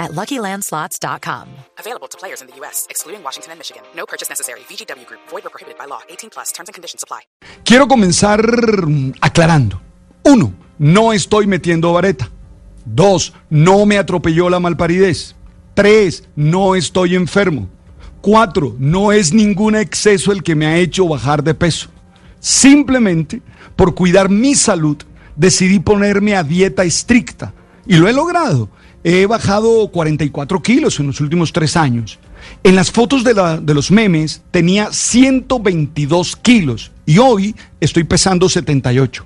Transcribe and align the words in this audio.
at 0.00 0.10
LuckyLandSlots.com. 0.12 1.48
Available 1.78 2.08
to 2.08 2.18
players 2.18 2.40
in 2.40 2.48
the 2.48 2.56
U.S., 2.60 2.86
excluding 2.90 3.22
Washington 3.22 3.52
and 3.52 3.58
Michigan. 3.60 3.82
No 3.94 4.06
purchase 4.06 4.28
necessary. 4.28 4.60
VGW 4.68 5.06
Group. 5.06 5.20
Void 5.28 5.46
or 5.46 5.50
prohibited 5.50 5.78
by 5.78 5.84
law. 5.86 6.00
18 6.08 6.30
plus. 6.30 6.50
Terms 6.52 6.68
and 6.68 6.74
conditions 6.74 7.04
apply. 7.04 7.20
Quiero 7.64 7.86
comenzar 7.86 8.40
mm, 8.42 9.12
aclarando. 9.20 9.80
Uno, 10.24 10.52
no 10.78 11.12
estoy 11.12 11.46
metiendo 11.46 11.92
vareta. 11.92 12.28
Dos, 12.84 13.32
no 13.50 13.86
me 13.86 13.98
atropelló 13.98 14.50
la 14.50 14.58
malparidez. 14.58 15.36
Tres, 15.74 16.24
no 16.34 16.74
estoy 16.74 17.14
enfermo. 17.14 17.68
Cuatro, 18.20 18.74
no 18.78 19.12
es 19.12 19.32
ningún 19.32 19.76
exceso 19.76 20.32
el 20.32 20.42
que 20.42 20.54
me 20.54 20.66
ha 20.66 20.76
hecho 20.76 21.06
bajar 21.08 21.42
de 21.42 21.54
peso. 21.54 21.88
Simplemente, 22.38 23.40
por 23.76 23.94
cuidar 23.94 24.28
mi 24.28 24.54
salud, 24.54 24.96
decidí 25.36 25.78
ponerme 25.78 26.36
a 26.36 26.42
dieta 26.42 26.84
estricta. 26.84 27.54
Y 27.86 27.96
lo 27.96 28.08
he 28.08 28.12
logrado. 28.12 28.68
He 29.02 29.26
bajado 29.26 29.88
44 29.90 30.62
kilos 30.62 31.00
en 31.00 31.06
los 31.06 31.20
últimos 31.20 31.52
tres 31.52 31.76
años. 31.76 32.18
En 32.62 32.74
las 32.76 32.90
fotos 32.90 33.24
de, 33.24 33.34
la- 33.34 33.58
de 33.58 33.74
los 33.74 33.90
memes 33.90 34.42
tenía 34.50 34.92
122 34.92 36.36
kilos 36.36 36.92
y 37.06 37.18
hoy 37.18 37.54
estoy 37.80 38.04
pesando 38.04 38.48
78. 38.48 39.24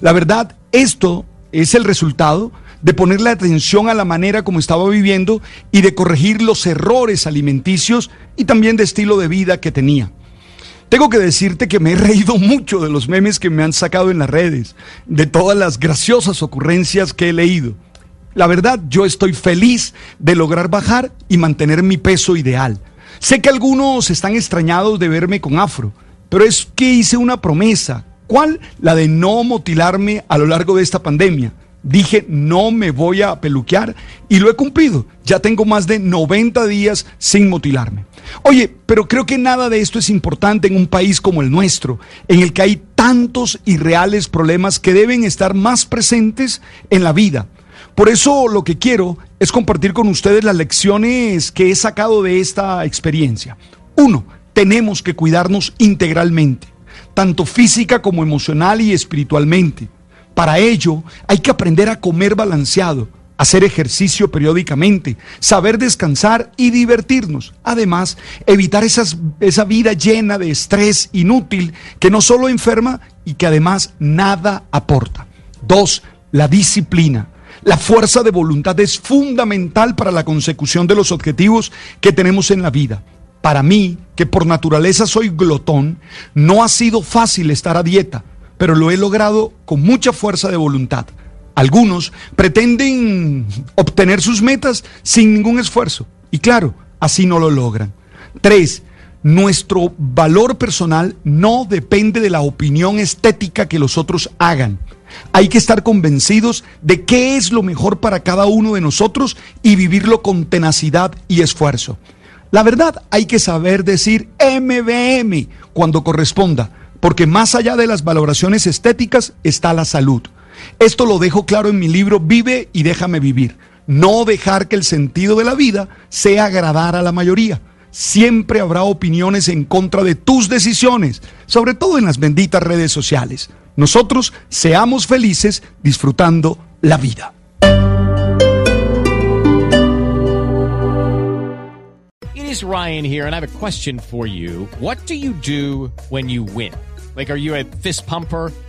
La 0.00 0.12
verdad, 0.12 0.54
esto 0.72 1.24
es 1.52 1.74
el 1.74 1.84
resultado 1.84 2.52
de 2.82 2.94
ponerle 2.94 3.30
atención 3.30 3.88
a 3.88 3.94
la 3.94 4.04
manera 4.04 4.44
como 4.44 4.58
estaba 4.58 4.88
viviendo 4.88 5.40
y 5.72 5.80
de 5.80 5.94
corregir 5.94 6.42
los 6.42 6.64
errores 6.66 7.26
alimenticios 7.26 8.10
y 8.36 8.44
también 8.44 8.76
de 8.76 8.84
estilo 8.84 9.16
de 9.16 9.28
vida 9.28 9.60
que 9.60 9.72
tenía. 9.72 10.12
Tengo 10.88 11.08
que 11.08 11.18
decirte 11.18 11.66
que 11.66 11.80
me 11.80 11.92
he 11.92 11.96
reído 11.96 12.36
mucho 12.38 12.78
de 12.80 12.90
los 12.90 13.08
memes 13.08 13.40
que 13.40 13.50
me 13.50 13.64
han 13.64 13.72
sacado 13.72 14.10
en 14.10 14.18
las 14.20 14.30
redes, 14.30 14.76
de 15.06 15.26
todas 15.26 15.56
las 15.58 15.80
graciosas 15.80 16.42
ocurrencias 16.42 17.12
que 17.12 17.30
he 17.30 17.32
leído. 17.32 17.74
La 18.36 18.46
verdad, 18.46 18.78
yo 18.90 19.06
estoy 19.06 19.32
feliz 19.32 19.94
de 20.18 20.34
lograr 20.34 20.68
bajar 20.68 21.10
y 21.26 21.38
mantener 21.38 21.82
mi 21.82 21.96
peso 21.96 22.36
ideal. 22.36 22.78
Sé 23.18 23.40
que 23.40 23.48
algunos 23.48 24.10
están 24.10 24.34
extrañados 24.34 24.98
de 24.98 25.08
verme 25.08 25.40
con 25.40 25.58
afro, 25.58 25.94
pero 26.28 26.44
es 26.44 26.68
que 26.74 26.84
hice 26.92 27.16
una 27.16 27.40
promesa. 27.40 28.04
¿Cuál? 28.26 28.60
La 28.78 28.94
de 28.94 29.08
no 29.08 29.42
motilarme 29.42 30.22
a 30.28 30.36
lo 30.36 30.44
largo 30.44 30.76
de 30.76 30.82
esta 30.82 31.02
pandemia. 31.02 31.54
Dije, 31.82 32.26
no 32.28 32.72
me 32.72 32.90
voy 32.90 33.22
a 33.22 33.40
peluquear 33.40 33.96
y 34.28 34.38
lo 34.38 34.50
he 34.50 34.54
cumplido. 34.54 35.06
Ya 35.24 35.38
tengo 35.38 35.64
más 35.64 35.86
de 35.86 35.98
90 35.98 36.66
días 36.66 37.06
sin 37.16 37.48
motilarme. 37.48 38.04
Oye, 38.42 38.70
pero 38.84 39.08
creo 39.08 39.24
que 39.24 39.38
nada 39.38 39.70
de 39.70 39.80
esto 39.80 39.98
es 39.98 40.10
importante 40.10 40.68
en 40.68 40.76
un 40.76 40.88
país 40.88 41.22
como 41.22 41.40
el 41.40 41.50
nuestro, 41.50 42.00
en 42.28 42.40
el 42.40 42.52
que 42.52 42.60
hay 42.60 42.82
tantos 42.96 43.60
y 43.64 43.78
reales 43.78 44.28
problemas 44.28 44.78
que 44.78 44.92
deben 44.92 45.24
estar 45.24 45.54
más 45.54 45.86
presentes 45.86 46.60
en 46.90 47.02
la 47.02 47.14
vida. 47.14 47.46
Por 47.96 48.10
eso 48.10 48.46
lo 48.46 48.62
que 48.62 48.76
quiero 48.76 49.16
es 49.40 49.50
compartir 49.50 49.94
con 49.94 50.06
ustedes 50.08 50.44
las 50.44 50.54
lecciones 50.54 51.50
que 51.50 51.70
he 51.70 51.74
sacado 51.74 52.22
de 52.22 52.40
esta 52.40 52.84
experiencia. 52.84 53.56
Uno, 53.96 54.26
tenemos 54.52 55.02
que 55.02 55.16
cuidarnos 55.16 55.72
integralmente, 55.78 56.68
tanto 57.14 57.46
física 57.46 58.02
como 58.02 58.22
emocional 58.22 58.82
y 58.82 58.92
espiritualmente. 58.92 59.88
Para 60.34 60.58
ello 60.58 61.04
hay 61.26 61.38
que 61.38 61.50
aprender 61.50 61.88
a 61.88 61.98
comer 61.98 62.34
balanceado, 62.34 63.08
hacer 63.38 63.64
ejercicio 63.64 64.30
periódicamente, 64.30 65.16
saber 65.40 65.78
descansar 65.78 66.52
y 66.58 66.72
divertirnos. 66.72 67.54
Además, 67.64 68.18
evitar 68.44 68.84
esa 68.84 69.64
vida 69.64 69.94
llena 69.94 70.36
de 70.36 70.50
estrés 70.50 71.08
inútil 71.12 71.72
que 71.98 72.10
no 72.10 72.20
solo 72.20 72.50
enferma 72.50 73.00
y 73.24 73.34
que 73.34 73.46
además 73.46 73.94
nada 73.98 74.64
aporta. 74.70 75.26
Dos, 75.66 76.02
la 76.30 76.46
disciplina. 76.46 77.30
La 77.66 77.76
fuerza 77.76 78.22
de 78.22 78.30
voluntad 78.30 78.78
es 78.78 78.96
fundamental 78.96 79.96
para 79.96 80.12
la 80.12 80.24
consecución 80.24 80.86
de 80.86 80.94
los 80.94 81.10
objetivos 81.10 81.72
que 82.00 82.12
tenemos 82.12 82.52
en 82.52 82.62
la 82.62 82.70
vida. 82.70 83.02
Para 83.42 83.64
mí, 83.64 83.98
que 84.14 84.24
por 84.24 84.46
naturaleza 84.46 85.04
soy 85.04 85.30
glotón, 85.30 85.98
no 86.32 86.62
ha 86.62 86.68
sido 86.68 87.02
fácil 87.02 87.50
estar 87.50 87.76
a 87.76 87.82
dieta, 87.82 88.22
pero 88.56 88.76
lo 88.76 88.92
he 88.92 88.96
logrado 88.96 89.52
con 89.64 89.82
mucha 89.82 90.12
fuerza 90.12 90.48
de 90.48 90.56
voluntad. 90.56 91.06
Algunos 91.56 92.12
pretenden 92.36 93.46
obtener 93.74 94.22
sus 94.22 94.42
metas 94.42 94.84
sin 95.02 95.34
ningún 95.34 95.58
esfuerzo 95.58 96.06
y 96.30 96.38
claro, 96.38 96.72
así 97.00 97.26
no 97.26 97.40
lo 97.40 97.50
logran. 97.50 97.92
Tres, 98.42 98.84
nuestro 99.24 99.92
valor 99.98 100.56
personal 100.56 101.16
no 101.24 101.66
depende 101.68 102.20
de 102.20 102.30
la 102.30 102.42
opinión 102.42 103.00
estética 103.00 103.66
que 103.66 103.80
los 103.80 103.98
otros 103.98 104.30
hagan. 104.38 104.78
Hay 105.32 105.48
que 105.48 105.58
estar 105.58 105.82
convencidos 105.82 106.64
de 106.82 107.04
qué 107.04 107.36
es 107.36 107.52
lo 107.52 107.62
mejor 107.62 108.00
para 108.00 108.20
cada 108.20 108.46
uno 108.46 108.74
de 108.74 108.80
nosotros 108.80 109.36
y 109.62 109.76
vivirlo 109.76 110.22
con 110.22 110.46
tenacidad 110.46 111.14
y 111.28 111.42
esfuerzo. 111.42 111.98
La 112.50 112.62
verdad, 112.62 113.02
hay 113.10 113.26
que 113.26 113.38
saber 113.38 113.84
decir 113.84 114.28
MBM 114.40 115.48
cuando 115.72 116.04
corresponda, 116.04 116.70
porque 117.00 117.26
más 117.26 117.54
allá 117.54 117.76
de 117.76 117.86
las 117.86 118.04
valoraciones 118.04 118.66
estéticas 118.66 119.34
está 119.42 119.74
la 119.74 119.84
salud. 119.84 120.22
Esto 120.78 121.06
lo 121.06 121.18
dejo 121.18 121.44
claro 121.44 121.68
en 121.68 121.78
mi 121.78 121.88
libro 121.88 122.20
Vive 122.20 122.68
y 122.72 122.82
déjame 122.82 123.20
vivir. 123.20 123.56
No 123.86 124.24
dejar 124.24 124.68
que 124.68 124.76
el 124.76 124.84
sentido 124.84 125.36
de 125.36 125.44
la 125.44 125.54
vida 125.54 125.88
sea 126.08 126.46
agradar 126.46 126.96
a 126.96 127.02
la 127.02 127.12
mayoría. 127.12 127.60
Siempre 127.90 128.60
habrá 128.60 128.82
opiniones 128.82 129.48
en 129.48 129.64
contra 129.64 130.02
de 130.02 130.14
tus 130.14 130.48
decisiones, 130.48 131.22
sobre 131.46 131.74
todo 131.74 131.98
en 131.98 132.04
las 132.04 132.18
benditas 132.18 132.62
redes 132.62 132.92
sociales. 132.92 133.50
Nosotros 133.76 134.32
seamos 134.48 135.06
felices 135.06 135.62
disfrutando 135.82 136.58
la 136.80 136.96
vida. 136.96 137.32
It 142.34 142.44
is 142.44 142.62
Ryan 142.62 143.04
here, 143.04 143.26
and 143.26 143.34
I 143.34 143.40
have 143.40 143.44
a 143.44 143.58
question 143.58 143.98
for 143.98 144.26
you. 144.26 144.68
What 144.80 144.98
do 145.06 145.14
you 145.14 145.32
do 145.32 145.90
when 146.10 146.28
you 146.28 146.44
win? 146.44 146.72
Like, 147.16 147.30
are 147.30 147.38
you 147.38 147.54
a 147.54 147.64
fist 147.64 148.06
pumper? 148.06 148.52